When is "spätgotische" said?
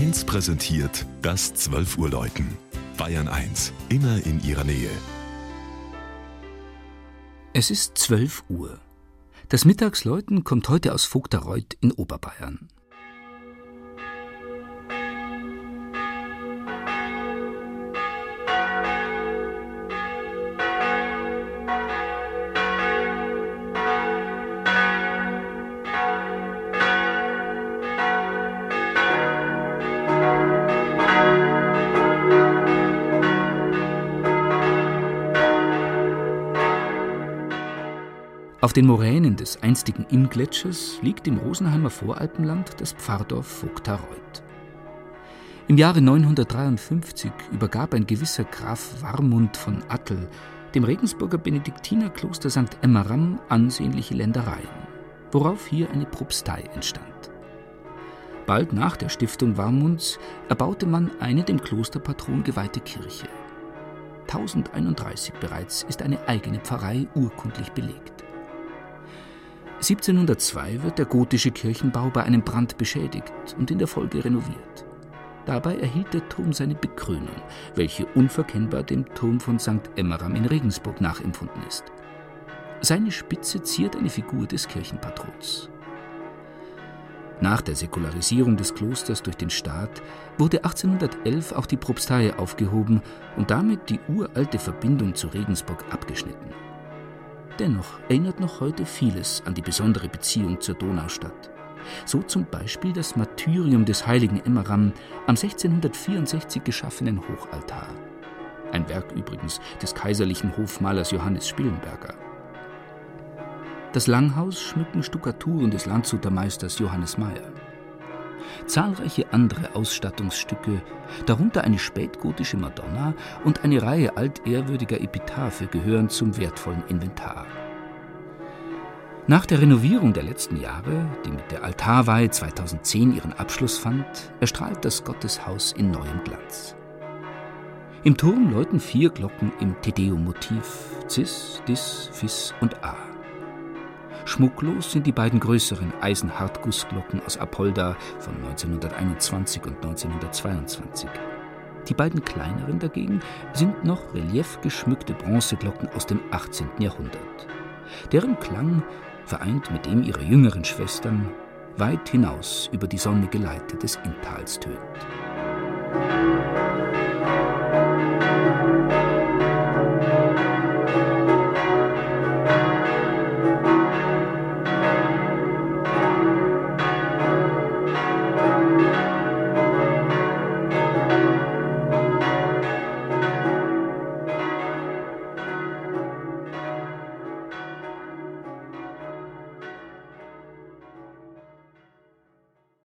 121.78-122.56